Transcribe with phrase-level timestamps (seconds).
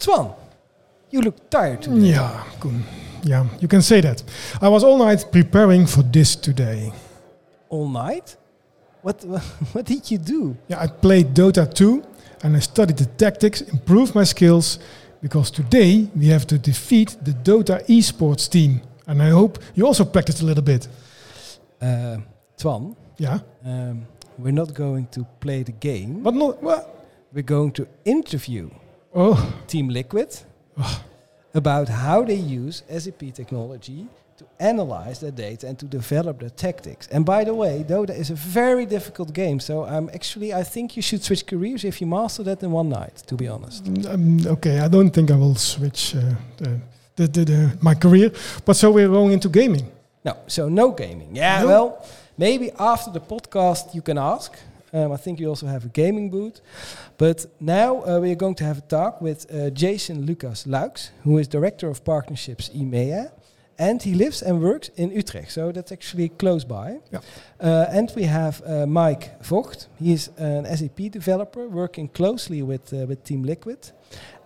[0.00, 0.34] Twan,
[1.10, 2.10] you look tired today.
[2.12, 2.82] Yeah, Koen.
[3.22, 4.22] Yeah, you can say that.
[4.62, 6.92] I was all night preparing for this today.
[7.68, 8.36] All night?
[9.02, 9.22] What,
[9.72, 10.56] what did you do?
[10.68, 12.02] Yeah, I played Dota 2
[12.42, 14.78] and I studied the tactics, improved my skills,
[15.20, 18.80] because today we have to defeat the Dota esports team.
[19.06, 20.88] And I hope you also practiced a little bit.
[21.80, 22.18] Uh,
[22.56, 24.06] Twan, Yeah, um,
[24.38, 26.22] we're not going to play the game.
[26.22, 26.62] but not.
[26.62, 26.86] Well,
[27.32, 28.70] We're going to interview
[29.14, 30.28] oh, Team Liquid
[30.78, 31.02] Ah.
[31.54, 34.06] about how they use SAP technology
[34.38, 37.08] to analyze their data and to develop their tactics.
[37.12, 39.60] And by the way, Dota is a very difficult game.
[39.60, 42.88] So I'm actually, I think you should switch careers if you master that in one
[42.88, 43.16] night.
[43.26, 43.86] To be honest.
[44.06, 44.78] um, okay.
[44.80, 46.20] I don't think I will switch uh,
[46.56, 46.80] the,
[47.16, 48.30] the, the, the, my career.
[48.64, 49.90] But so we're going into gaming.
[50.24, 51.36] No, so no gaming.
[51.36, 51.66] Yeah, No?
[51.66, 52.06] well,
[52.38, 54.52] maybe after the podcast you can ask.
[54.92, 56.60] Um, I think you also have a gaming booth.
[57.18, 61.10] But now uh, we are going to have a talk with uh, Jason Lucas Luijckx,
[61.24, 63.30] who is Director of Partnerships EMEA.
[63.78, 66.98] And he lives and works in Utrecht, so that's actually close by.
[67.10, 67.20] Yeah.
[67.58, 69.88] Uh, and we have uh, Maik Vogt.
[69.98, 73.90] He is an SAP developer working closely with, uh, with Team Liquid.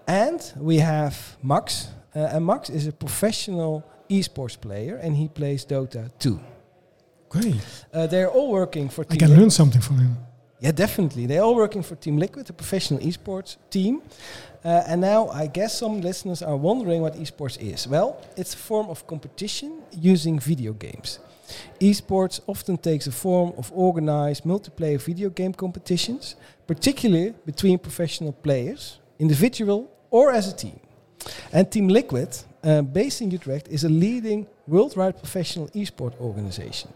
[0.07, 1.89] And we have Max.
[2.15, 6.39] Uh, and Max is a professional esports player and he plays Dota 2.
[7.29, 7.57] Great.
[7.93, 10.17] Uh, they're all working for I can learn something from him.
[10.65, 11.27] Yeah, definitely.
[11.27, 14.01] They're all working for Team Liquid, a professional esports team.
[14.65, 17.87] Uh, and now I guess some listeners are wondering what esports is.
[17.87, 21.19] Well, it's a form of competition using video games.
[21.81, 26.35] Esports often takes the form of organized multiplayer video game competitions,
[26.67, 30.81] particularly between professional players, individual or as a team.
[31.53, 36.89] And Team Liquid, uh, based in Utrecht, is a leading worldwide professional esports organization.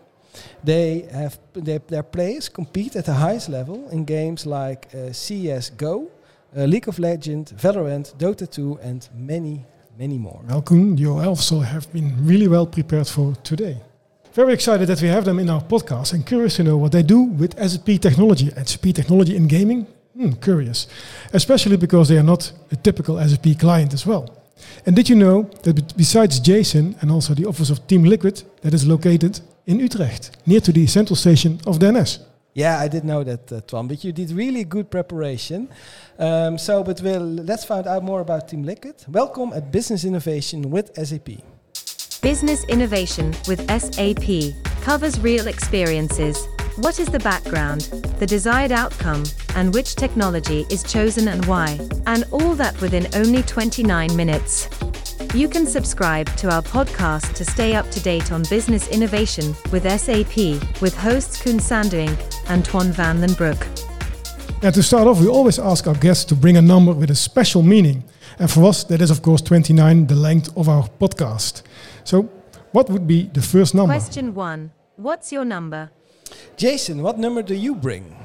[0.64, 6.08] They have their, their players compete at the highest level in games like uh, CS:GO,
[6.56, 9.64] uh, League of Legends, Valorant, Dota 2, and many,
[9.98, 10.40] many more.
[10.64, 13.76] Coen, you also have been really well prepared for today.
[14.32, 17.02] Very excited that we have them in our podcast and curious to know what they
[17.02, 18.50] do with SAP technology.
[18.50, 19.86] SAP technology in gaming?
[20.14, 20.86] Hmm, curious.
[21.32, 24.34] Especially because they are not a typical SAP client as well.
[24.86, 28.74] And did you know that besides Jason and also the office of Team Liquid, that
[28.74, 32.20] is located in Utrecht, near to the central station of DNS?
[32.54, 35.68] Yeah, I did know that, uh, Twan, but you did really good preparation.
[36.18, 39.04] Um, so, but we'll, let's find out more about Team Liquid.
[39.08, 41.28] Welcome at Business Innovation with SAP.
[42.22, 46.48] Business Innovation with SAP covers real experiences.
[46.78, 47.82] What is the background,
[48.18, 49.24] the desired outcome,
[49.54, 51.78] and which technology is chosen and why?
[52.06, 54.68] And all that within only 29 minutes.
[55.34, 59.82] You can subscribe to our podcast to stay up to date on business innovation with
[59.82, 60.36] SAP
[60.80, 62.18] with hosts Coen Sanderink
[62.48, 63.58] and Twan van den Broek.
[64.62, 67.14] And to start off, we always ask our guests to bring a number with a
[67.14, 68.04] special meaning.
[68.38, 71.62] And for us, that is, of course, 29, the length of our podcast.
[72.04, 72.22] So,
[72.72, 73.92] what would be the first number?
[73.92, 74.70] Question 1.
[74.96, 75.90] What's your number?
[76.56, 78.16] Jason, what number do you bring?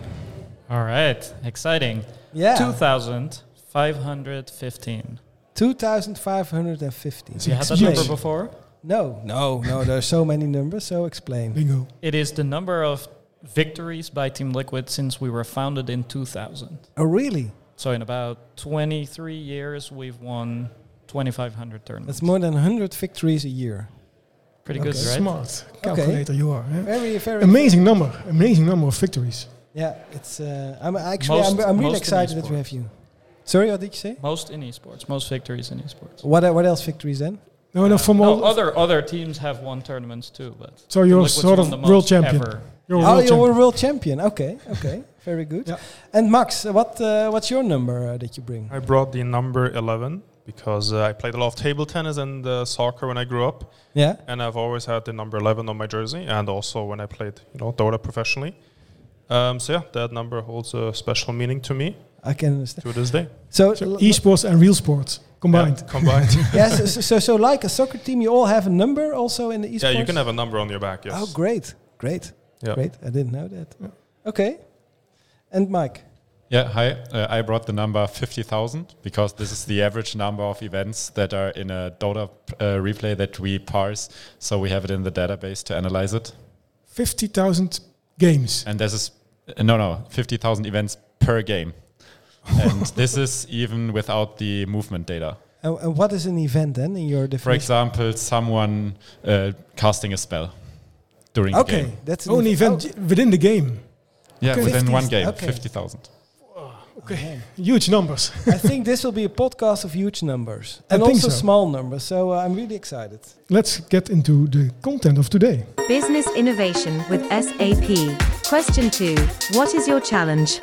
[0.70, 2.06] All right, exciting.
[2.32, 5.20] Yeah, 2,515.
[5.56, 7.36] 2,515.
[7.42, 8.50] You had that number before?
[8.84, 11.54] No, no, no, there are so many numbers, so explain.
[11.54, 11.88] Bingo.
[12.02, 13.08] It is the number of
[13.44, 16.78] victories by Team Liquid since we were founded in 2000.
[16.98, 17.52] Oh, really?
[17.76, 20.70] So in about 23 years, we've won
[21.08, 22.08] 2,500 tournaments.
[22.20, 23.88] That's more than 100 victories a year.
[24.66, 24.92] Pretty Okay.
[24.92, 25.18] good, right?
[25.18, 26.64] Smart calculator you are.
[26.64, 26.82] eh?
[26.82, 28.12] Very, very Amazing number.
[28.30, 29.48] Amazing number of victories.
[29.74, 30.40] Yeah, it's.
[30.40, 31.40] Uh, I'm actually.
[31.42, 32.90] Most- I'm, I'm really excited that we have you.
[33.46, 34.18] Sorry, what did you say?
[34.22, 36.24] Most in esports, most victories in esports.
[36.24, 36.44] What?
[36.54, 37.40] What else victories then?
[37.74, 38.46] No, no, from no, all.
[38.46, 42.36] other other teams have won tournaments too, but so you're Liquid's sort of world champion.
[42.36, 42.62] ever.
[42.88, 43.58] You're a oh, world you're a champion.
[43.58, 44.22] world champion.
[44.22, 45.68] Okay, okay, very good.
[45.68, 45.78] Yeah.
[46.14, 47.00] And Max, uh, what?
[47.02, 48.70] Uh, what's your number uh, that you bring?
[48.72, 52.46] I brought the number 11 because uh, I played a lot of table tennis and
[52.46, 54.18] uh, soccer when I grew up, Yeah.
[54.28, 57.40] and I've always had the number 11 on my jersey, and also when I played,
[57.54, 58.54] you know, Dota professionally.
[59.30, 62.84] Um, so yeah, that number holds a special meaning to me I can understand.
[62.94, 63.28] to this day.
[63.50, 65.80] So, So esports and real sports combined.
[65.82, 66.30] Yeah, combined.
[66.54, 69.52] yeah, so, so, so, so like a soccer team, you all have a number also
[69.52, 69.84] in the esports.
[69.94, 71.06] yeah, you can have a number on your back.
[71.06, 71.16] Yes.
[71.18, 72.32] Oh, great, great,
[72.62, 72.76] Yeah.
[72.76, 72.92] great!
[73.06, 73.76] I didn't know that.
[73.82, 73.90] Yeah.
[74.26, 74.58] Okay.
[75.52, 75.98] And Maik.
[76.50, 76.92] Yeah, hi.
[77.12, 81.34] Uh, I brought the number 50,000 because this is the average number of events that
[81.34, 82.30] are in a Dota
[82.60, 84.10] uh, replay that we parse.
[84.40, 86.32] So we have it in the database to analyze it.
[86.86, 87.80] 50,000
[88.20, 88.64] games.
[88.68, 89.12] And this is,
[89.58, 91.74] uh, no, no, 50,000 events per game.
[92.48, 95.38] And this is even without the movement data.
[95.64, 97.40] And, and what is an event then in your definition?
[97.40, 100.52] For example, someone uh, casting a spell
[101.34, 101.76] during the game.
[101.80, 101.98] Okay, game.
[102.06, 103.80] that's Oh, an event within the game.
[104.42, 104.64] Yeah, Okay.
[104.64, 105.46] within one game, okay.
[105.46, 106.10] 50,000.
[106.98, 107.40] Okay.
[107.58, 108.32] Huge numbers.
[108.48, 111.36] I think this will be a podcast of huge numbers and think also so.
[111.36, 112.04] small numbers.
[112.04, 113.20] So uh, I'm really excited.
[113.50, 115.66] Let's get into the content of today.
[115.88, 117.90] Business innovation with SAP.
[118.48, 119.16] Question 2.
[119.58, 120.60] What is your challenge?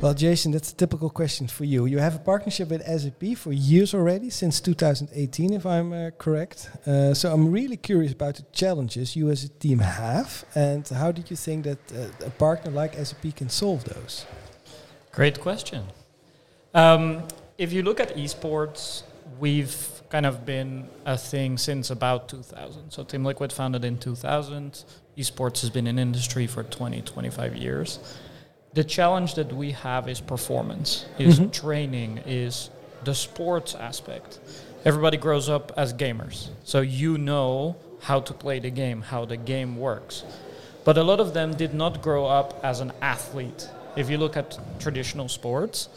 [0.00, 1.86] Well, Jason, that's a typical question for you.
[1.86, 6.70] You have a partnership with SAP for years already, since 2018, if I'm uh, correct.
[6.86, 11.10] Uh, so I'm really curious about the challenges you as a team have, and how
[11.10, 14.24] did you think that uh, a partner like SAP can solve those?
[15.10, 15.84] Great question.
[16.74, 17.24] Um,
[17.58, 19.02] if you look at esports,
[19.40, 19.76] we've
[20.10, 22.90] kind of been a thing since about 2000.
[22.90, 24.84] So Team Liquid founded in 2000.
[25.16, 27.98] Esports has been an industry for 20, 25 years.
[28.78, 31.50] The challenge that we have is performance, is Mhm.
[31.50, 32.70] training, is
[33.02, 34.38] the sports aspect.
[34.84, 39.36] Everybody grows up as gamers, so you know how to play the game, how the
[39.36, 40.22] game works.
[40.84, 43.68] But a lot of them did not grow up as an athlete.
[43.96, 45.88] If you look at traditional sports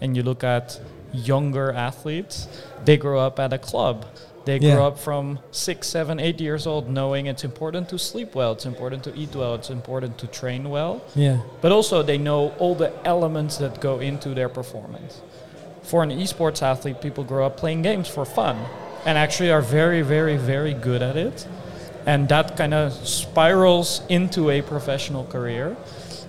[0.00, 0.80] and you look at
[1.12, 2.48] younger athletes,
[2.84, 4.06] they grow up at a club.
[4.44, 4.74] They Yeah.
[4.74, 8.66] grow up from six, seven, eight years old knowing it's important to sleep well, it's
[8.66, 11.00] important to eat well, it's important to train well.
[11.14, 11.38] Yeah.
[11.60, 15.20] But also, they know all the elements that go into their performance.
[15.82, 18.56] For an esports athlete, people grow up playing games for fun
[19.06, 21.46] and actually are very, very, very good at it.
[22.06, 25.76] And that kind of spirals into a professional career.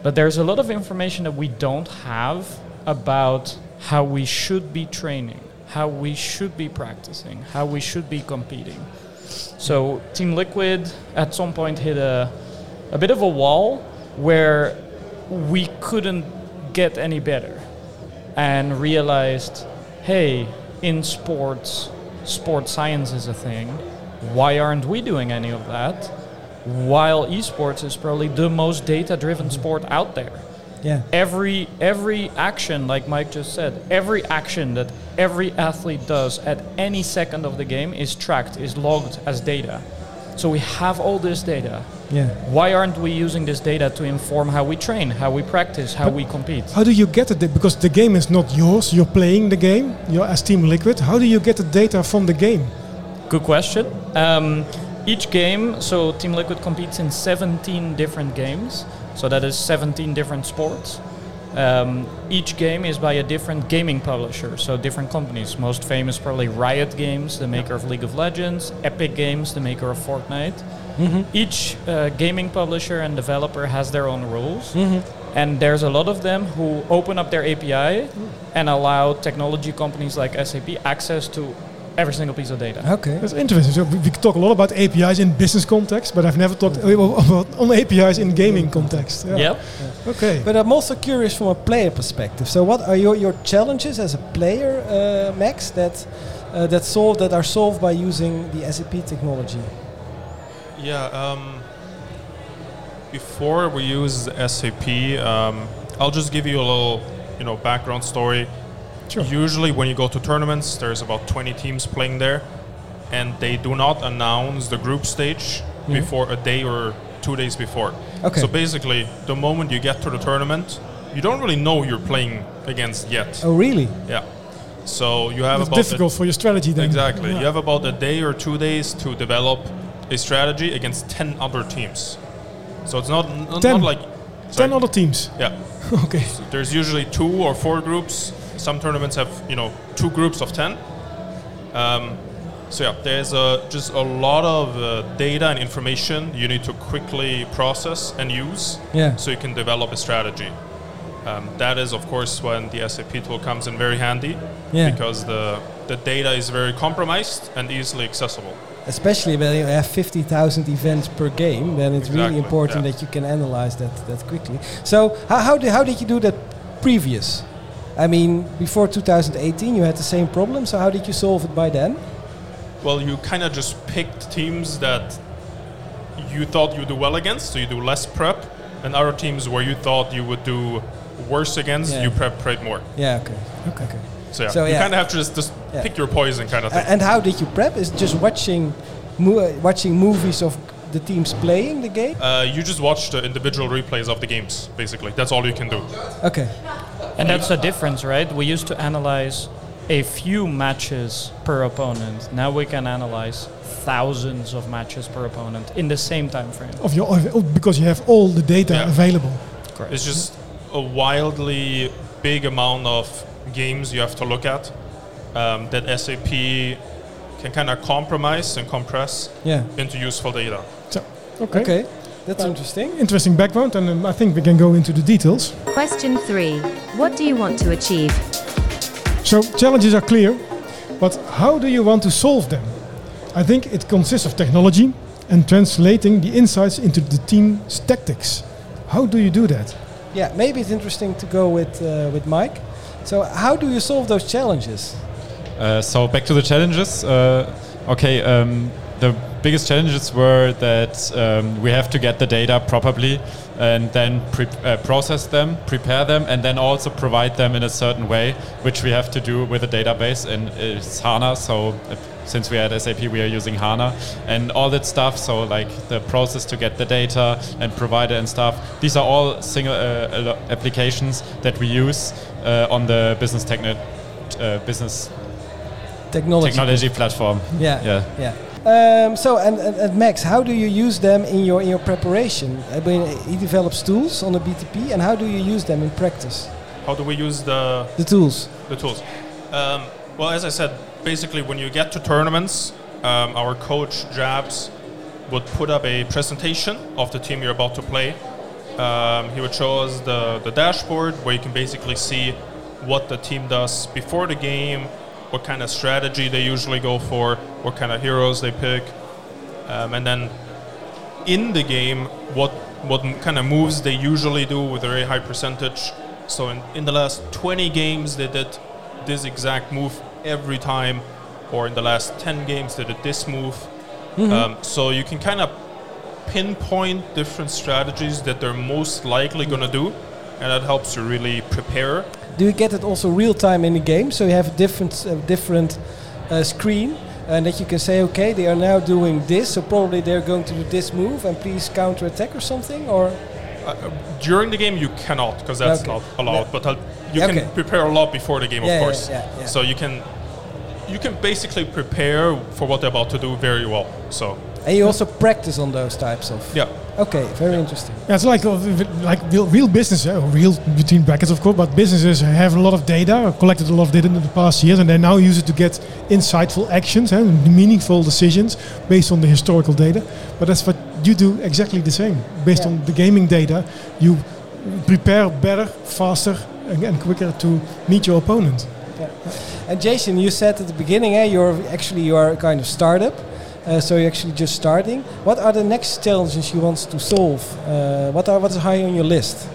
[0.03, 4.85] But there's a lot of information that we don't have about how we should be
[4.85, 5.41] training,
[5.75, 8.79] how we should be practicing, how we should be competing.
[9.57, 12.31] So Team Liquid at some point hit a,
[12.93, 13.79] a bit of a wall
[14.15, 14.77] where
[15.29, 16.23] we couldn't
[16.71, 17.59] get any better
[18.37, 19.65] and realized,
[20.03, 20.47] hey,
[20.81, 21.89] in sports,
[22.23, 23.67] sports science is a thing.
[24.33, 26.05] Why aren't we doing any of that?
[26.63, 29.61] While esports is probably the most data-driven mm-hmm.
[29.61, 30.39] sport out there
[30.83, 31.01] Yeah.
[31.11, 37.03] every every action like Maik just said every action that every athlete does at any
[37.03, 39.81] second of the game is tracked is logged as data
[40.37, 41.81] so we have all this data
[42.11, 42.27] Yeah.
[42.57, 46.09] why aren't we using this data to inform how we train how we practice how
[46.09, 47.39] we compete How do you get it?
[47.53, 48.93] Because the game is not yours.
[48.93, 49.95] You're playing the game.
[50.13, 50.99] You're as Team Liquid.
[50.99, 52.63] How do you get the data from the game?
[53.29, 53.85] Good question.
[54.15, 54.65] Um,
[55.07, 58.85] each game, so Team Liquid competes in 17 different games,
[59.15, 60.99] so that is 17 different sports.
[61.55, 65.57] Um, each game is by a different gaming publisher, so different companies.
[65.57, 69.89] Most famous, probably Riot Games, the maker of League of Legends, Epic Games, the maker
[69.89, 70.61] of Fortnite.
[71.33, 74.73] Each uh, gaming publisher and developer has their own rules,
[75.33, 78.09] and there's a lot of them who open up their API
[78.53, 81.53] and allow technology companies like SAP access to
[81.97, 82.93] every single piece of data.
[82.93, 83.17] Okay.
[83.17, 83.73] That's interesting.
[83.73, 86.77] So we, we talk a lot about APIs in business context, but I've never talked
[86.83, 89.25] about on APIs in gaming context.
[89.25, 89.37] Yeah.
[89.37, 89.61] Yep.
[90.07, 90.41] Okay.
[90.43, 92.47] But I'm also curious from a player perspective.
[92.47, 96.05] So, what are your, your challenges as a player, uh, Max, that
[96.53, 99.61] uh, that solve that are solved by using the SAP technology?
[100.79, 101.05] Yeah.
[101.07, 101.61] Um,
[103.11, 104.87] before we use SAP,
[105.19, 105.67] um,
[105.99, 107.01] I'll just give you a little,
[107.39, 108.47] you know, background story.
[109.09, 109.23] Sure.
[109.23, 112.41] Usually, when you go to tournaments, there's about 20 teams playing there,
[113.11, 115.93] and they do not announce the group stage mm-hmm.
[115.93, 117.93] before a day or two days before.
[118.23, 118.41] Okay.
[118.41, 120.79] So basically, the moment you get to the tournament,
[121.13, 123.41] you don't really know you're playing against yet.
[123.43, 123.87] Oh, really?
[124.07, 124.25] Yeah.
[124.85, 126.85] So you have It's about a- difficult for your strategy then.
[126.85, 127.31] Exactly.
[127.31, 127.39] Yeah.
[127.39, 129.59] You have about a day or two days to develop
[130.11, 132.17] a strategy against 10 other teams.
[132.85, 133.25] So it's not,
[133.61, 133.81] Ten.
[133.81, 133.99] not like.
[134.51, 135.31] Ten other teams.
[135.39, 135.57] Yeah.
[136.05, 136.23] okay.
[136.51, 138.31] There's usually two or four groups.
[138.57, 140.77] Some tournaments have, you know, two groups of 10.
[141.73, 142.17] Um,
[142.69, 146.73] so yeah, there's a, just a lot of uh, data and information you need to
[146.73, 149.15] quickly process and use Yeah.
[149.17, 150.49] so you can develop a strategy.
[151.25, 154.37] Um, that is, of course, when the SAP tool comes in very handy
[154.71, 154.91] Yeah.
[154.91, 158.55] because the, the data is very compromised and easily accessible.
[158.87, 162.91] Especially when you have 50,000 events per game, then it's really important yeah.
[162.91, 164.59] that you can analyze that, that quickly.
[164.83, 166.35] So, how, how, did, how did you do that
[166.81, 167.43] previous?
[167.97, 171.55] I mean, before 2018, you had the same problem, so how did you solve it
[171.55, 171.97] by then?
[172.83, 175.17] Well, you kind of just picked teams that
[176.29, 178.37] you thought you'd do well against, so you do less prep,
[178.83, 180.83] and other teams where you thought you would do
[181.29, 182.03] worse against, Yeah.
[182.03, 182.81] you prep prep more.
[182.97, 183.33] Yeah, okay.
[183.69, 183.83] Okay.
[183.85, 183.99] okay.
[184.33, 184.81] So yeah, So, you yeah.
[184.81, 185.81] kind of have to just, just Yeah.
[185.81, 186.83] pick your poison kind of thing.
[186.85, 187.77] and how did you prep?
[187.77, 188.73] Is just watching,
[189.17, 190.57] mo- watching movies of
[190.91, 192.15] the teams playing the game?
[192.21, 195.13] Uh, you just watch the individual replays of the games, basically.
[195.15, 195.81] That's all you can do.
[196.23, 196.47] Okay.
[197.17, 198.31] And that's the difference, right?
[198.33, 199.47] We used to analyze
[199.89, 202.29] a few matches per opponent.
[202.33, 203.47] Now we can analyze
[203.85, 206.71] thousands of matches per opponent in the same time frame.
[206.81, 207.19] Of your
[207.53, 208.89] because you have all the data Yeah.
[208.89, 209.31] available.
[209.75, 209.93] Correct.
[209.93, 210.33] It's just
[210.73, 211.91] a wildly
[212.23, 213.07] big amount of
[213.53, 214.71] games you have to look at
[215.35, 216.29] um, that SAP
[217.41, 219.63] can kind of compromise and compress Yeah.
[219.77, 220.61] into useful data.
[220.89, 221.01] So,
[221.41, 221.61] okay.
[221.61, 221.85] Okay.
[222.25, 222.97] That's Uh, interesting.
[222.99, 225.53] Interesting background, and um, I think we can go into the details.
[225.65, 226.59] Question 3.
[226.97, 228.11] What do you want to achieve?
[229.23, 230.35] So challenges are clear,
[230.99, 232.63] but how do you want to solve them?
[233.35, 234.93] I think it consists of technology
[235.29, 238.43] and translating the insights into the team's tactics.
[238.87, 239.75] How do you do that?
[240.13, 242.57] Yeah, maybe it's interesting to go with uh, with Maik.
[243.03, 244.95] So, how do you solve those challenges?
[245.59, 247.03] Uh, so back to the challenges.
[247.03, 247.45] Uh,
[247.87, 249.13] okay, um, the
[249.45, 253.19] biggest challenges were that um, we have to get the data properly
[253.59, 257.69] and then pre- uh, process them, prepare them, and then also provide them in a
[257.69, 258.31] certain way,
[258.63, 261.35] which we have to do with a database and it's HANA.
[261.35, 265.15] So uh, since we are at SAP, we are using HANA and all that stuff.
[265.15, 268.55] So like the process to get the data and provide it and stuff.
[268.81, 273.77] These are all single uh, applications that we use uh, on the business techni-
[274.39, 275.11] uh, business
[276.11, 276.49] Technology.
[276.49, 277.39] technology platform.
[277.59, 277.83] Yeah.
[277.83, 278.03] Yeah.
[278.17, 278.33] Yeah.
[278.65, 281.79] Um, so, and, and, and Max, how do you use them in your in your
[281.79, 282.63] preparation?
[282.71, 285.91] I mean, he develops tools on the BTP, and how do you use them in
[285.91, 286.49] practice?
[286.87, 288.49] How do we use the The tools.
[288.69, 289.03] the tools.
[289.51, 289.83] Um,
[290.17, 290.71] well, as I said,
[291.03, 294.71] basically, when you get to tournaments, um, our coach Jabs
[295.31, 298.15] would put up a presentation of the team you're about to play.
[298.77, 302.31] Um, he would show us the, the dashboard where you can basically see
[302.85, 304.87] what the team does before the game,
[305.31, 308.83] what kind of strategy they usually go for, what kind of heroes they pick,
[309.67, 310.29] um, and then
[311.25, 312.05] in the game
[312.35, 312.51] what
[312.87, 315.91] what kind of moves they usually do with a very high percentage.
[316.27, 318.57] So in, in the last 20 games they did
[319.05, 321.01] this exact move every time,
[321.51, 323.55] or in the last 10 games they did this move.
[324.31, 325.49] Um, so you can kind of
[326.27, 329.87] pinpoint different strategies that they're most likely going to do,
[330.39, 332.05] and that helps you really prepare.
[332.37, 334.11] Do you get it also real time in the game?
[334.11, 335.77] So you have a different uh, different
[336.29, 340.01] uh, screen, and that you can say, okay, they are now doing this, so probably
[340.01, 343.11] they're going to do this move, and please counter attack or something, or
[343.65, 343.73] Uh,
[344.21, 345.91] during the game you cannot because that's Okay.
[345.93, 346.51] not allowed Yeah.
[346.51, 346.75] but uh,
[347.13, 349.47] you Yeah, can prepare a lot before the game Yeah, of course yeah, yeah.
[349.47, 350.01] so you can
[350.87, 354.85] you can basically prepare for what they're about to do very well so and you
[354.85, 356.41] also practice on those types of.
[356.55, 356.67] yeah
[356.97, 357.93] Okay, very interesting.
[358.07, 358.55] Yeah, it's like uh,
[359.03, 361.57] like real, real business, uh, real between brackets, of course.
[361.57, 364.63] But businesses have a lot of data, collected a lot of data in the past
[364.63, 365.73] years, and they now use it to get
[366.09, 368.55] insightful actions and meaningful decisions
[368.87, 370.01] based on the historical data.
[370.39, 372.15] But that's what you do exactly the same.
[372.45, 372.71] Based Yeah.
[372.71, 373.65] on the gaming data,
[373.99, 374.15] you
[374.87, 375.65] prepare better,
[375.99, 376.37] faster,
[376.69, 378.67] and, and quicker to meet your opponent.
[378.99, 379.09] Yeah.
[379.67, 382.65] And Jason, you said at the beginning, eh, you're actually you are a kind of
[382.65, 383.13] startup,
[383.65, 385.01] uh, so you're actually just starting.
[385.23, 387.41] What are the next challenges you want to solve?
[387.67, 389.49] Uh, what are what is high on your list?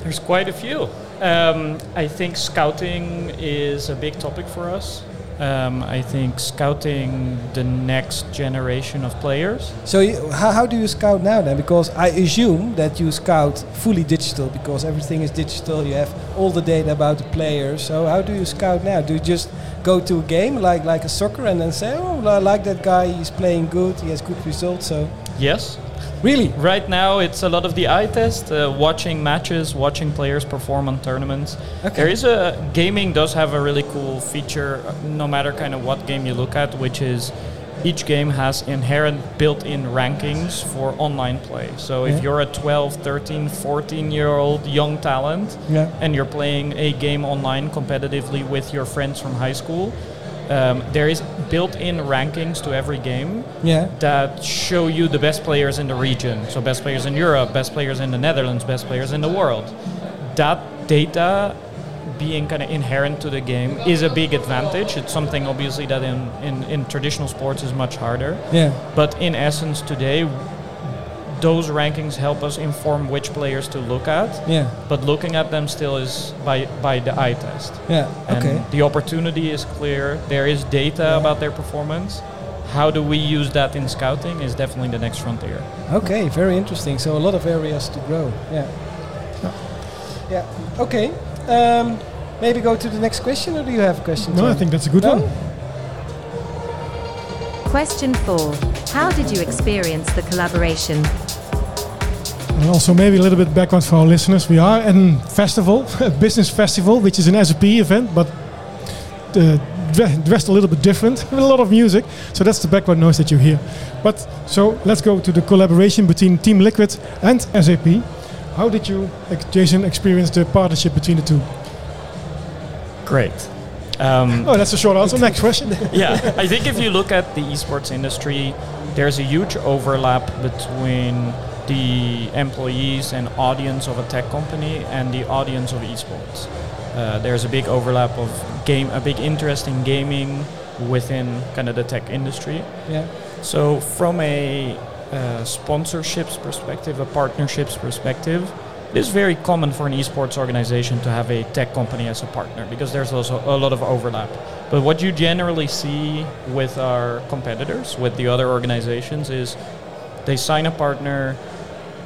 [0.00, 0.88] There's quite a few.
[1.20, 5.02] Um, I think scouting is a big topic for us.
[5.38, 9.72] Um, I think scouting the next generation of players.
[9.84, 11.56] So you, how, how do you scout now then?
[11.56, 15.84] Because I assume that you scout fully digital because everything is digital.
[15.84, 17.82] You have all the data about the players.
[17.82, 19.00] So how do you scout now?
[19.00, 19.50] Do you just
[19.82, 22.82] go to a game like like a soccer and then say, oh, I like that
[22.82, 23.06] guy.
[23.06, 23.98] He's playing good.
[24.00, 24.86] He has good results.
[24.86, 25.08] So
[25.38, 25.78] Yes.
[26.22, 30.44] Really, Right now, it's a lot of the eye test, uh, watching matches, watching players
[30.44, 31.56] perform on tournaments.
[31.84, 31.94] Okay.
[31.96, 35.84] There is a gaming does have a really cool feature, uh, no matter kind of
[35.84, 37.32] what game you look at, which is
[37.84, 41.68] each game has inherent built-in rankings for online play.
[41.78, 42.14] So Yeah.
[42.14, 46.92] if you're a 12, 13, 14 year old young talent yeah, and you're playing a
[46.92, 49.92] game online competitively with your friends from high school,
[50.52, 55.78] um, there is built-in rankings to every game yeah, that show you the best players
[55.78, 56.36] in the region.
[56.50, 59.66] So best players in Europe, best players in the Netherlands, best players in the world.
[60.36, 61.56] That data
[62.18, 64.96] being kind of inherent to the game is a big advantage.
[64.96, 68.32] It's something obviously that in, in, in traditional sports is much harder.
[68.52, 68.70] yeah.
[68.94, 70.28] But in essence today
[71.42, 74.30] those rankings help us inform which players to look at.
[74.48, 77.72] Yeah, But looking at them still is by by the eye test.
[77.88, 78.62] yeah, And okay.
[78.70, 80.18] the opportunity is clear.
[80.28, 81.20] There is data Yeah.
[81.20, 82.22] about their performance.
[82.72, 85.58] How do we use that in scouting is definitely the next frontier.
[85.92, 86.98] Okay, very interesting.
[86.98, 88.32] So a lot of areas to grow.
[88.52, 88.66] Yeah.
[90.30, 90.44] Yeah.
[90.78, 91.10] Okay.
[91.48, 91.98] Um,
[92.40, 94.34] maybe go to the next question, or do you have a question?
[94.36, 95.16] No, I think that's a good No?
[95.16, 95.28] one.
[97.70, 98.54] Question 4.
[98.92, 101.02] How did you experience the collaboration?
[102.62, 104.48] And also maybe a little bit of background for our listeners.
[104.48, 108.28] We are at a festival, a business festival, which is an SAP event, but
[109.34, 109.58] uh,
[110.24, 112.04] dressed a little bit different with a lot of music.
[112.32, 113.58] So that's the background noise that you hear.
[114.04, 118.00] But so let's go to the collaboration between Team Liquid and SAP.
[118.54, 119.10] How did you,
[119.50, 121.40] Jason, experience the partnership between the two?
[123.04, 123.32] Great.
[124.00, 125.18] Um, Oh, that's a short answer.
[125.18, 125.68] Next question.
[125.92, 128.52] yeah, I think if you look at the esports industry,
[128.96, 131.32] there's a huge overlap between
[131.72, 136.40] the employees and audience of a tech company and the audience of esports.
[136.94, 138.30] Uh, there's a big overlap of
[138.66, 140.44] game, a big interest in gaming
[140.88, 142.58] within kind of the tech industry.
[142.88, 143.06] Yeah.
[143.42, 148.42] So from a uh, sponsorships perspective, a partnerships perspective,
[148.90, 152.26] it is very common for an esports organization to have a tech company as a
[152.26, 154.28] partner because there's also a lot of overlap.
[154.70, 159.56] But what you generally see with our competitors, with the other organizations, is
[160.26, 161.36] they sign a partner,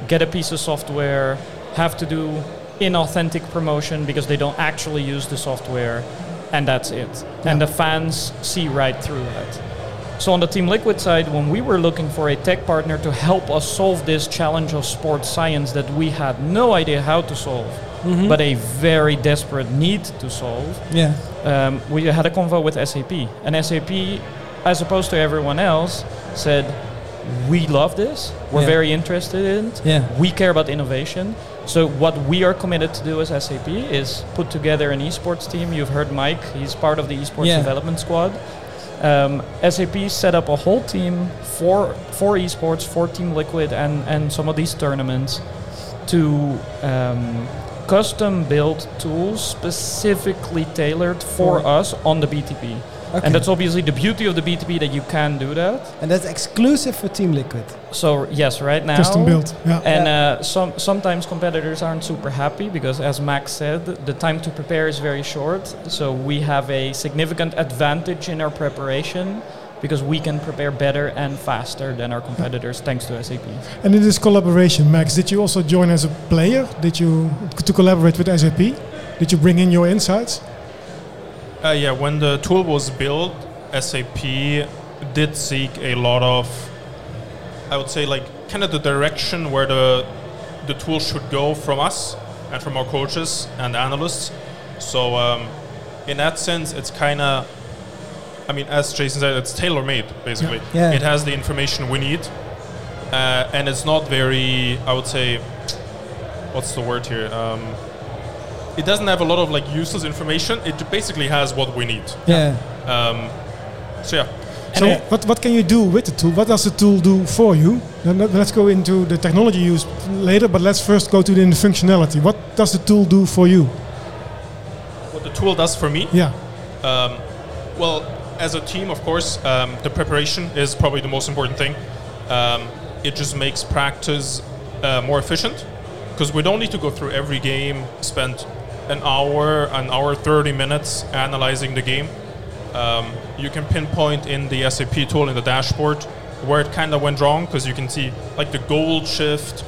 [0.07, 1.35] get a piece of software,
[1.75, 2.43] have to do
[2.79, 6.03] inauthentic promotion because they don't actually use the software,
[6.51, 7.25] and that's it.
[7.45, 9.61] And the fans see right through that.
[10.19, 13.11] So on the Team Liquid side, when we were looking for a tech partner to
[13.11, 17.35] help us solve this challenge of sports science that we had no idea how to
[17.35, 17.67] solve,
[18.27, 21.13] but a very desperate need to solve, Yeah.
[21.43, 23.27] um, we had a convo with SAP.
[23.43, 24.19] And SAP,
[24.65, 26.65] as opposed to everyone else, said,
[27.49, 28.31] "We love this.
[28.51, 28.67] We're Yeah.
[28.75, 29.81] very interested in it.
[29.85, 30.03] Yeah.
[30.19, 31.35] We care about innovation.
[31.65, 35.73] So what we are committed to do as SAP is put together an esports team.
[35.73, 37.57] You've heard Maik; he's part of the esports Yeah.
[37.57, 38.31] development squad.
[39.01, 44.31] Um, SAP set up a whole team for for esports, for Team Liquid, and and
[44.31, 45.41] some of these tournaments
[46.07, 47.47] to um,
[47.87, 52.75] custom build tools specifically tailored for For- us on the BTP.
[53.13, 53.25] Okay.
[53.25, 55.81] And that's obviously the beauty of the BTP that you can do that.
[56.01, 57.63] And that's exclusive for Team Liquid.
[57.91, 59.55] So yes, right now Custom built.
[59.65, 59.79] Yeah.
[59.79, 64.49] and uh, some sometimes competitors aren't super happy because, as Max said, the time to
[64.49, 65.67] prepare is very short.
[65.87, 69.41] So we have a significant advantage in our preparation
[69.81, 73.45] because we can prepare better and faster than our competitors thanks to SAP.
[73.83, 76.67] And in this collaboration, Max, did you also join as a player?
[76.81, 77.29] Did you
[77.65, 78.75] to collaborate with SAP?
[79.19, 80.41] Did you bring in your insights?
[81.67, 83.35] Uh, yeah, when the tool was built,
[83.77, 84.21] SAP
[85.13, 86.47] did seek a lot of,
[87.69, 90.05] I would say, like kind of the direction where the
[90.67, 92.15] the tool should go from us
[92.53, 94.31] and from our coaches and analysts.
[94.79, 95.45] So um,
[96.07, 97.45] in that sense, it's kind of,
[98.47, 100.61] I mean, as Jason said, it's tailor made basically.
[100.73, 100.93] Yeah.
[100.93, 102.25] It has the information we need,
[103.11, 105.39] uh, and it's not very, I would say,
[106.53, 107.27] what's the word here?
[107.33, 107.75] Um,
[108.77, 110.59] it doesn't have a lot of like useless information.
[110.65, 112.03] It basically has what we need.
[112.27, 112.55] Yeah.
[112.85, 113.29] Um,
[114.03, 114.27] so yeah,
[114.75, 116.31] So uh, what, what can you do with the tool?
[116.31, 117.81] What does the tool do for you?
[118.03, 122.21] Then let's go into the technology use later, but let's first go to the functionality.
[122.21, 123.67] What does the tool do for you?
[125.17, 126.07] what the tool does for me.
[126.13, 126.31] Yeah.
[126.83, 127.17] Um,
[127.79, 128.03] well,
[128.39, 131.75] as a team, of course, um, the preparation is probably the most important thing.
[132.29, 132.67] Um,
[133.03, 134.43] it just makes practice
[134.83, 135.65] uh, more efficient
[136.11, 138.45] because we don't need to go through every game, spend
[138.89, 142.07] an hour, an hour, 30 minutes analyzing the game.
[142.73, 146.03] Um, you can pinpoint in the SAP tool in the dashboard
[146.45, 149.61] where it kind of went wrong because you can see like the goal shift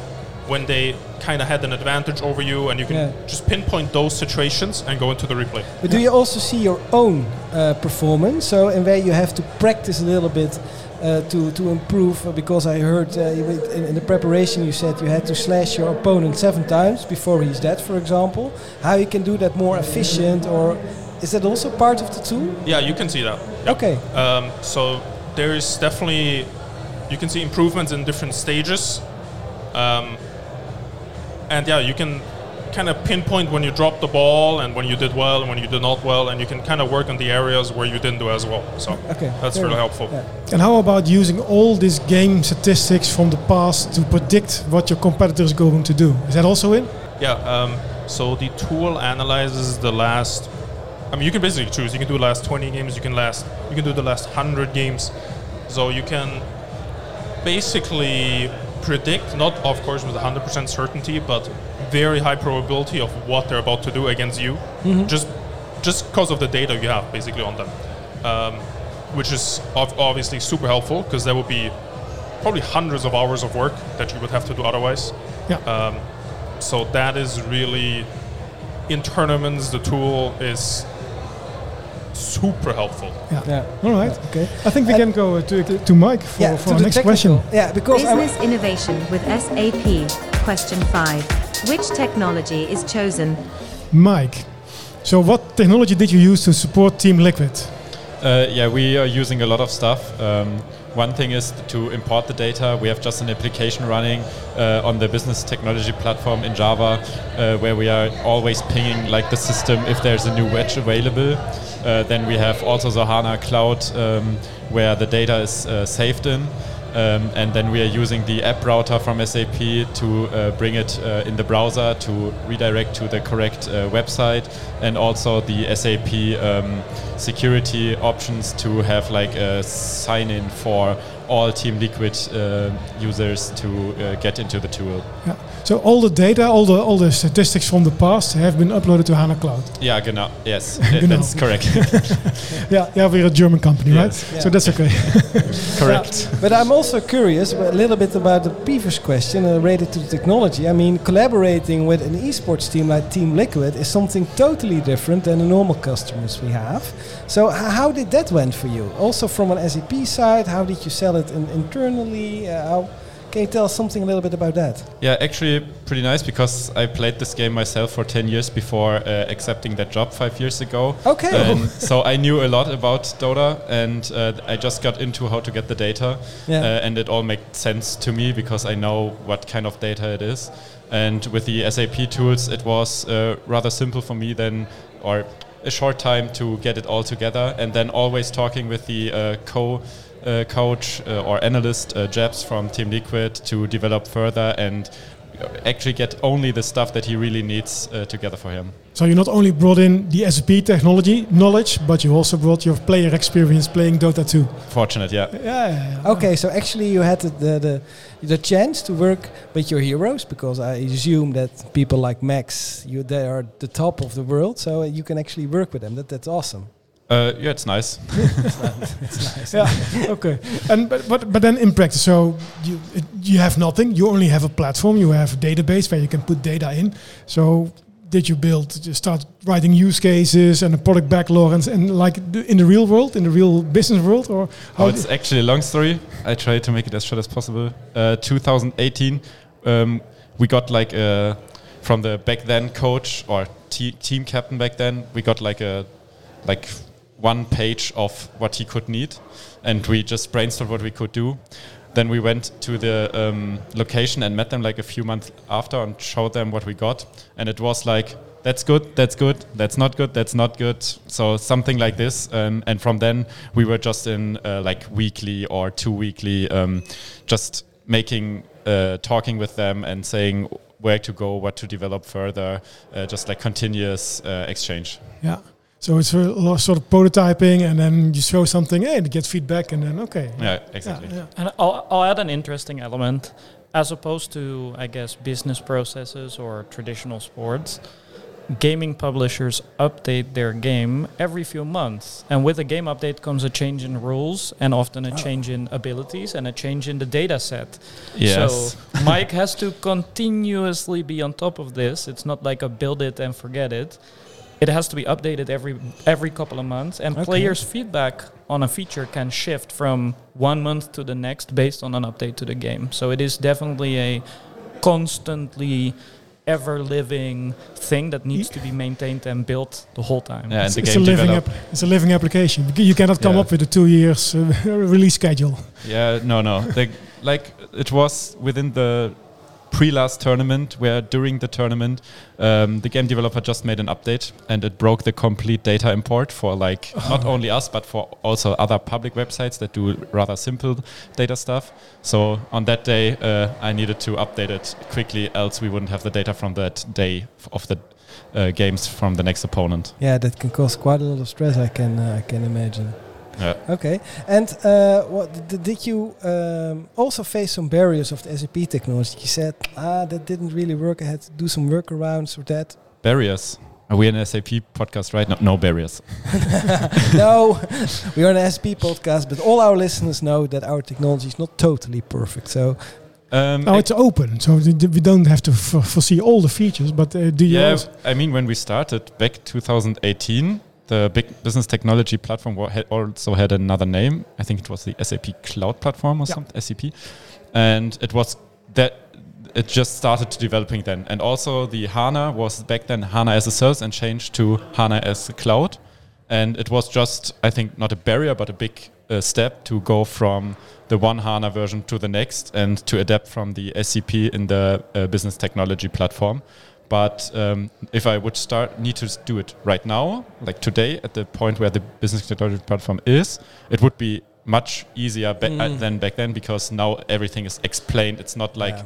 [0.47, 3.11] when they kind of had an advantage over you, and you can Yeah.
[3.27, 5.63] just pinpoint those situations and go into the replay.
[5.81, 8.45] But do you also see your own uh, performance?
[8.45, 10.57] So, in where you have to practice a little bit
[11.01, 12.25] uh, to to improve?
[12.25, 15.77] uh, because I heard uh, in, in the preparation you said you had to slash
[15.77, 18.51] your opponent seven times before he's dead, for example.
[18.81, 20.77] How you can do that more efficient, or
[21.21, 22.53] is that also part of the tool?
[22.65, 23.39] Yeah, you can see that.
[23.65, 23.71] Yeah.
[23.71, 23.95] Okay.
[24.13, 25.01] Um, so
[25.35, 26.45] there is definitely
[27.09, 29.01] you can see improvements in different stages,
[29.73, 30.17] um,
[31.49, 32.21] and yeah, you can
[32.79, 35.57] kind of pinpoint when you dropped the ball and when you did well and when
[35.63, 37.99] you did not well, and you can kind of work on the areas where you
[38.05, 38.63] didn't do as well.
[38.79, 39.31] So Okay.
[39.41, 40.07] that's Very really helpful.
[40.09, 40.53] Yeah.
[40.53, 44.99] And how about using all these game statistics from the past to predict what your
[45.07, 46.09] competitor is going to do?
[46.29, 46.87] Is that also in?
[47.19, 47.33] Yeah.
[47.53, 47.71] Um,
[48.07, 50.49] so the tool analyzes the last.
[51.11, 51.91] I mean, you can basically choose.
[51.93, 52.95] You can do the last 20 games.
[52.95, 53.45] You can last.
[53.69, 55.11] You can do the last 100 games.
[55.67, 56.29] So you can
[57.43, 58.49] basically
[58.83, 61.49] predict, not of course with 100% certainty, but
[61.91, 64.57] very high probability of what they're about to do against you,
[65.07, 65.27] just
[65.81, 67.69] just because of the data you have basically on them,
[68.25, 68.53] um,
[69.15, 71.71] which is ob- obviously super helpful because there would be
[72.41, 75.13] probably hundreds of hours of work that you would have to do otherwise.
[75.49, 75.57] Yeah.
[75.59, 75.95] Um,
[76.59, 78.05] so that is really
[78.89, 80.85] in tournaments the tool is
[82.13, 83.13] super helpful.
[83.31, 83.65] Yeah.
[83.83, 84.11] All right.
[84.29, 84.43] Okay.
[84.65, 86.57] I think we And- can go uh, to, to Mike for, yeah.
[86.57, 87.37] for to our the next technical.
[87.37, 87.53] question.
[87.53, 90.43] Yeah, because I, Business innovation with SAP.
[90.43, 91.38] Question 5.
[91.67, 93.35] Which technology is chosen?
[93.91, 94.45] Maik,
[95.03, 97.51] so what technology did you use to support Team Liquid?
[98.21, 100.19] Uh, yeah, we are using a lot of stuff.
[100.21, 100.59] Um,
[100.93, 102.77] one thing is to import the data.
[102.81, 104.21] We have just an application running
[104.55, 107.03] uh, on the business technology platform in Java,
[107.37, 111.33] uh, where we are always pinging like the system if there's a new wedge available.
[111.83, 114.37] Uh, then we have also the HANA Cloud, um,
[114.69, 116.47] where the data is uh, saved in.
[116.95, 119.59] Um, and then we are using the app router from SAP
[119.93, 122.11] to uh, bring it uh, in the browser to
[122.47, 124.49] redirect to the correct uh, website,
[124.81, 126.83] and also the SAP um,
[127.17, 130.97] security options to have like a sign in for
[131.27, 133.69] all Team Liquid uh, users to
[134.03, 135.03] uh, get into the tool.
[135.25, 135.35] Yeah.
[135.69, 139.05] So all the data, all the all the statistics from the past have been uploaded
[139.05, 139.63] to HANA Cloud.
[139.79, 140.31] Yeah, genau.
[140.43, 141.07] Yes, Genau.
[141.17, 141.65] that's correct.
[142.71, 144.23] Yeah, yeah, we're a German company, Yes.
[144.33, 144.41] right?
[144.41, 144.89] So that's okay.
[145.79, 146.27] correct.
[146.41, 150.07] But I'm also curious a little bit about the previous question uh, related to the
[150.07, 150.67] technology.
[150.67, 155.37] I mean, collaborating with an esports team like Team Liquid is something totally different than
[155.37, 156.81] the normal customers we have.
[157.27, 158.89] So how did that went for you?
[158.97, 162.49] Also from an SAP side, how did you sell it in internally?
[162.49, 162.89] Uh, how,
[163.31, 164.83] can you tell us something a little bit about that?
[165.01, 169.25] Yeah, actually, pretty nice because I played this game myself for 10 years before uh,
[169.29, 170.95] accepting that job five years ago.
[171.05, 171.29] Okay.
[171.51, 175.39] And so I knew a lot about Dota and uh, I just got into how
[175.39, 176.17] to get the data.
[176.47, 176.59] Yeah.
[176.59, 180.09] Uh, and it all made sense to me because I know what kind of data
[180.09, 180.51] it is.
[180.91, 184.67] And with the SAP tools, it was uh, rather simple for me then,
[185.03, 185.25] or
[185.63, 187.55] a short time to get it all together.
[187.59, 189.81] And then always talking with the uh, co
[190.49, 194.89] coach uh, or analyst uh, Jabs from Team Liquid to develop further and
[195.65, 198.71] actually get only the stuff that he really needs uh, together for him.
[198.93, 202.75] so you not only brought in the SAP technology knowledge, but you also brought your
[202.77, 204.43] player experience playing Dota 2.
[204.69, 205.27] Fortunate, yeah.
[205.31, 206.11] Yeah, yeah, yeah.
[206.11, 207.81] Okay, so actually you had the, the, the,
[208.27, 213.03] the chance to work with your heroes because I assume that people like Max, you
[213.03, 215.95] they are the top of the world, so you can actually work with them.
[215.95, 216.67] That that's awesome.
[217.09, 217.97] Uh, yeah, it's nice.
[219.01, 219.53] It's nice.
[219.53, 220.11] yeah.
[220.11, 220.37] okay.
[220.69, 222.79] And but, but but then in practice, so you
[223.21, 223.95] you have nothing.
[223.95, 224.97] You only have a platform.
[224.97, 226.93] You have a database where you can put data in.
[227.25, 227.71] So
[228.09, 228.69] did you build?
[228.83, 232.17] Just start writing use cases and a product backlog and, and like
[232.47, 234.85] in the real world, in the real business world, or how?
[234.85, 235.99] Oh, it's actually a long story.
[236.25, 237.73] I try to make it as short as possible.
[237.95, 239.21] Uh, 2018,
[239.65, 240.01] um,
[240.37, 241.37] we got like a,
[241.81, 245.85] from the back then coach or te- team captain back then, we got like a
[246.45, 246.67] like
[247.21, 249.15] one page of what he could need,
[249.63, 251.37] and we just brainstormed what we could do.
[251.93, 255.77] Then we went to the um, location and met them like a few months after
[255.77, 257.05] and showed them what we got,
[257.37, 260.81] and it was like that's good, that's good, that's not good, that's not good.
[261.07, 265.45] So something like this, um, and from then we were just in uh, like weekly
[265.47, 266.83] or two weekly, um,
[267.25, 272.61] just making, uh, talking with them and saying where to go, what to develop further,
[272.93, 274.99] uh, just like continuous uh, exchange.
[275.21, 275.39] yeah.
[275.81, 279.09] So it's a lot of sort of prototyping, and then you show something, hey, it
[279.09, 280.31] gets feedback, and then okay.
[280.37, 281.07] Yeah, exactly.
[281.15, 283.33] Yeah, And I'll, I'll add an interesting element.
[283.73, 287.79] As opposed to, I guess, business processes or traditional sports,
[288.59, 292.25] gaming publishers update their game every few months.
[292.29, 295.15] And with a game update comes a change in rules and often a oh.
[295.15, 297.77] change in abilities and a change in the data set.
[298.15, 298.73] Yes.
[298.73, 302.07] So Maik has to continuously be on top of this.
[302.07, 303.99] It's not like a build it and forget it.
[304.61, 307.25] It has to be updated every every couple of months, and Okay.
[307.25, 311.95] players' feedback on a feature can shift from one month to the next based on
[311.95, 312.87] an update to the game.
[312.91, 314.21] So it is definitely a
[314.81, 315.93] constantly
[316.47, 317.53] ever living
[317.89, 320.49] thing that needs to be maintained and built the whole time.
[320.51, 321.47] Yeah, and It's, the it's a game living develop.
[321.49, 322.63] app, it's a living application.
[322.75, 323.41] You- You cannot come Yeah.
[323.41, 324.39] up with a two years uh,
[324.91, 325.53] release schedule.
[325.87, 326.61] Yeah, no, no.
[326.61, 326.87] The,
[327.21, 327.43] like
[327.77, 329.11] it was within the
[329.71, 332.01] pre-last tournament, where during the tournament,
[332.37, 336.31] um, the game developer just made an update and it broke the complete data import
[336.31, 340.77] for like not only us but for also other public websites that do rather simple
[341.15, 341.71] data stuff.
[342.01, 346.03] So on that day, uh, I needed to update it quickly, else we wouldn't have
[346.03, 347.77] the data from that day of the
[348.33, 349.93] uh, games from the next opponent.
[349.99, 351.57] Yeah, that can cause quite a lot of stress.
[351.57, 352.93] I can uh, I can imagine.
[353.39, 353.55] Yeah.
[353.69, 358.67] Okay, and uh, what d- did you um, also face some barriers of the SAP
[358.69, 359.17] technology?
[359.19, 361.01] You said ah that didn't really work.
[361.01, 362.75] I had to do some workarounds or that.
[363.01, 363.57] Barriers.
[363.91, 365.37] Are we an SAP podcast right now?
[365.41, 366.01] No barriers.
[367.13, 367.59] no,
[368.15, 371.57] we are an SAP podcast, but all our listeners know that our technology is not
[371.57, 372.47] totally perfect.
[372.49, 372.75] So
[373.31, 376.49] Um, Now it's open, so th- th- we don't have to f- foresee all the
[376.49, 376.91] features.
[376.91, 377.59] But uh, do you?
[377.59, 377.77] Yeah,
[378.11, 383.51] I mean, when we started back 2018, the big business technology platform had also had
[383.51, 384.25] another name.
[384.39, 386.35] I think it was the SAP Cloud Platform or Yeah.
[386.35, 386.91] something, SAP,
[387.53, 388.35] and it was
[388.73, 388.93] that
[389.55, 391.05] it just started developing then.
[391.09, 394.99] And also the HANA was back then HANA as a service and changed to HANA
[395.03, 395.77] as a cloud.
[396.31, 399.79] and it was just I think not a barrier but a big uh, step to
[399.81, 400.55] go from
[400.89, 404.83] the one HANA version to the next and to adapt from the SCP in the
[404.93, 406.41] uh, business technology platform.
[406.89, 411.13] But um, if I would start, need to do it right now, like today, at
[411.13, 415.69] the point where the business technology platform is, it would be much easier ba- uh,
[415.69, 415.79] Mm.
[415.79, 418.19] than back then because now everything is explained.
[418.19, 418.83] It's not like Yeah.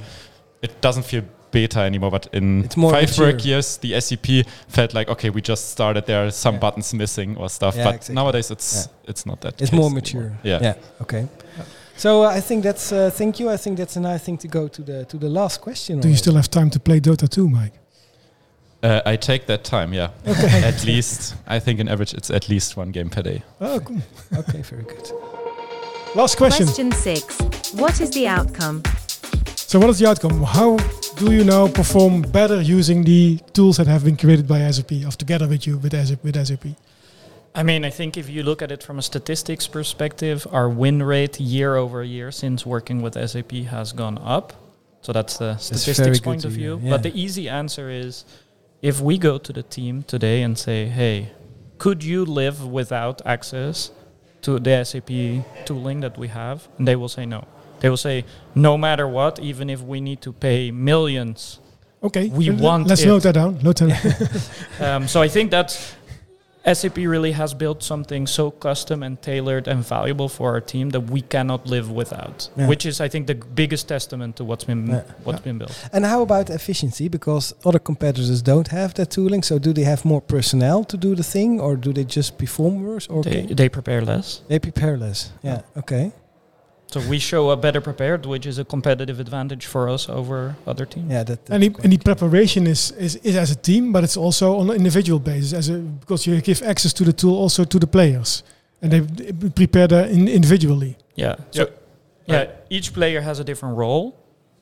[0.61, 2.11] it doesn't feel beta anymore.
[2.11, 3.27] But in It's more five mature.
[3.27, 6.05] work years, the SCP felt like okay, we just started.
[6.05, 6.59] There are some Yeah.
[6.61, 7.75] buttons missing or stuff.
[7.75, 8.15] Yeah, but exactly.
[8.15, 9.53] nowadays, it's it's not that.
[9.61, 10.01] It's case more anymore.
[10.01, 10.31] mature.
[10.43, 10.59] Yeah.
[10.61, 10.75] Yeah.
[11.01, 11.27] Okay.
[11.95, 12.91] So uh, I think that's.
[12.91, 13.53] Uh, thank you.
[13.53, 15.99] I think that's a nice thing to go to the to the last question.
[16.01, 17.71] Do you still have time to play Dota 2, Maik?
[18.83, 19.93] Uh, I take that time.
[19.93, 20.09] Yeah.
[20.25, 23.41] at least I think in average it's at least one game per day.
[23.61, 24.01] Oh, cool.
[24.37, 24.61] Okay.
[24.61, 25.09] Very good.
[26.15, 26.67] Last question.
[26.67, 27.73] Question 6.
[27.73, 28.83] What is the outcome?
[29.55, 30.43] So, what is the outcome?
[30.43, 30.77] How
[31.15, 35.17] do you now perform better using the tools that have been created by SAP, of
[35.17, 36.23] together with you with SAP?
[36.23, 36.65] With SAP?
[37.55, 41.01] I mean, I think if you look at it from a statistics perspective, our win
[41.01, 44.53] rate year over year since working with SAP has gone up.
[45.01, 46.79] So that's the statistics good point to of hear, view.
[46.83, 46.91] yeah.
[46.91, 48.25] But the easy answer is
[48.83, 51.31] if we go to the team today and say, hey,
[51.79, 53.91] could you live without access
[54.41, 55.07] to the SAP
[55.65, 56.67] tooling that we have?
[56.77, 57.47] And they will say no.
[57.79, 61.59] They will say, no matter what, even if we need to pay millions
[62.03, 62.27] Okay.
[62.27, 63.07] We l- want Let's it.
[63.07, 63.59] note that down.
[63.63, 64.49] Note that.
[64.81, 65.79] um, so I think that
[66.65, 71.02] SAP really has built something so custom and tailored and valuable for our team that
[71.10, 72.49] we cannot live without.
[72.56, 72.67] Yeah.
[72.69, 75.04] Which is, I think, the biggest testament to what's been Yeah.
[75.26, 75.73] what's been built.
[75.91, 77.10] And how about efficiency?
[77.10, 79.43] Because other competitors don't have that tooling.
[79.43, 82.84] So do they have more personnel to do the thing, or do they just perform
[82.84, 83.08] worse?
[83.10, 85.32] Or They, they prepare less, they prepare less?
[85.43, 85.62] Yeah.
[85.78, 86.12] Okay.
[86.93, 90.86] So we show a better prepared, which is a competitive advantage for us over other
[90.86, 91.12] teams.
[91.12, 91.23] Yeah.
[91.23, 91.39] That.
[91.49, 94.69] and, the, and the preparation is, is, is as a team, but it's also on
[94.69, 97.88] an individual basis, as a, because you give access to the tool also to the
[97.88, 98.43] players,
[98.79, 99.01] and they
[99.49, 100.95] prepare that in individually.
[101.15, 101.38] Yeah.
[101.49, 101.71] So
[102.27, 104.15] yeah, each player has a different role,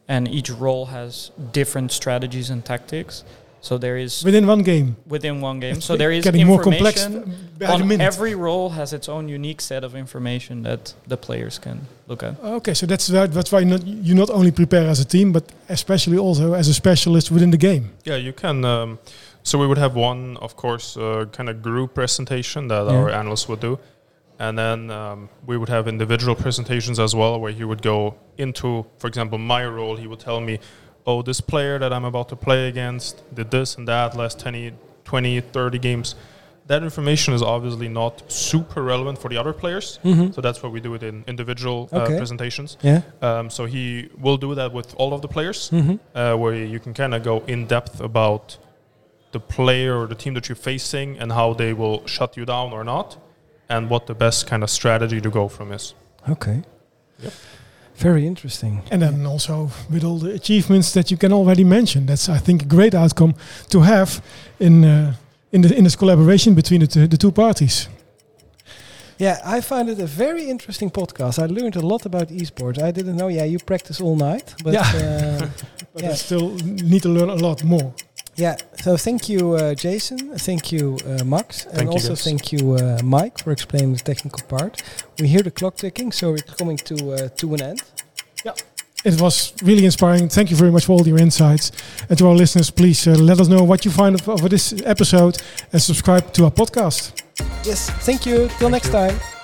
[0.08, 3.26] and each role has different strategies and tactics.
[3.63, 4.95] So there is within one game.
[5.08, 5.82] within one game.
[5.82, 9.08] So there is getting more complex information f- by the on every role has its
[9.08, 12.34] own unique set of information that the players can look at.
[12.43, 15.43] Okay, so that's why, that's why not, you not only prepare as a team, but
[15.69, 17.91] especially also as a specialist within the game.
[18.04, 18.65] Yeah, you can.
[18.65, 18.97] Um,
[19.43, 22.97] so we would have one, of course, uh, kind of group presentation that Yeah.
[22.97, 23.78] our analysts would do,
[24.39, 28.86] and then um, we would have individual presentations as well, where he would go into,
[28.97, 29.95] for example, my role.
[29.97, 30.58] He would tell me,
[31.06, 34.74] "Oh, this player that I'm about to play against did this and that last 10,
[35.04, 36.16] 20, 30 games."
[36.68, 40.34] That information is obviously not super relevant for the other players, Mhm.
[40.34, 42.78] so that's why we do it in individual uh, presentations.
[42.82, 43.02] Yeah.
[43.22, 45.96] Um, so he will do that with all of the players Mm-hmm.
[46.16, 48.58] uh, where you can kind of go in depth about
[49.32, 52.72] the player or the team that you're facing and how they will shut you down
[52.74, 53.18] or not,
[53.70, 55.94] and what the best kind of strategy to go from is.
[56.30, 56.62] Okay.
[57.24, 57.34] Yep.
[58.04, 58.82] Very interesting.
[58.92, 62.62] And then also with all the achievements that you can already mention, that's I think
[62.64, 63.34] a great outcome
[63.70, 64.22] to have
[64.60, 65.14] in uh,
[65.52, 67.88] in the in this collaboration between the, two- the two parties.
[69.20, 71.38] Yeah, I find it a very interesting podcast.
[71.38, 72.82] I learned a lot about esports.
[72.82, 73.30] I didn't know.
[73.30, 74.82] Yeah, you practice all night, but Yeah.
[74.82, 75.48] uh,
[75.94, 76.12] But Yeah.
[76.12, 77.94] I still need to learn a lot more.
[78.36, 78.56] Yeah.
[78.82, 80.38] So thank you, uh, Jason.
[80.38, 82.24] Thank you, uh, Max, and you, also guys.
[82.24, 84.82] thank you, uh, Maik, for explaining the technical part.
[85.20, 87.84] We hear the clock ticking, so we're coming to uh, to an end.
[88.46, 88.54] Yeah.
[89.04, 90.30] It was really inspiring.
[90.30, 91.72] Thank you very much for all your insights.
[92.08, 94.74] And to our listeners, please uh, let us know what you find of, of this
[94.86, 95.41] episode
[95.74, 97.12] and subscribe to our podcast.
[97.65, 97.89] Yes.
[98.06, 98.48] Thank you.
[98.60, 99.40] Till next time.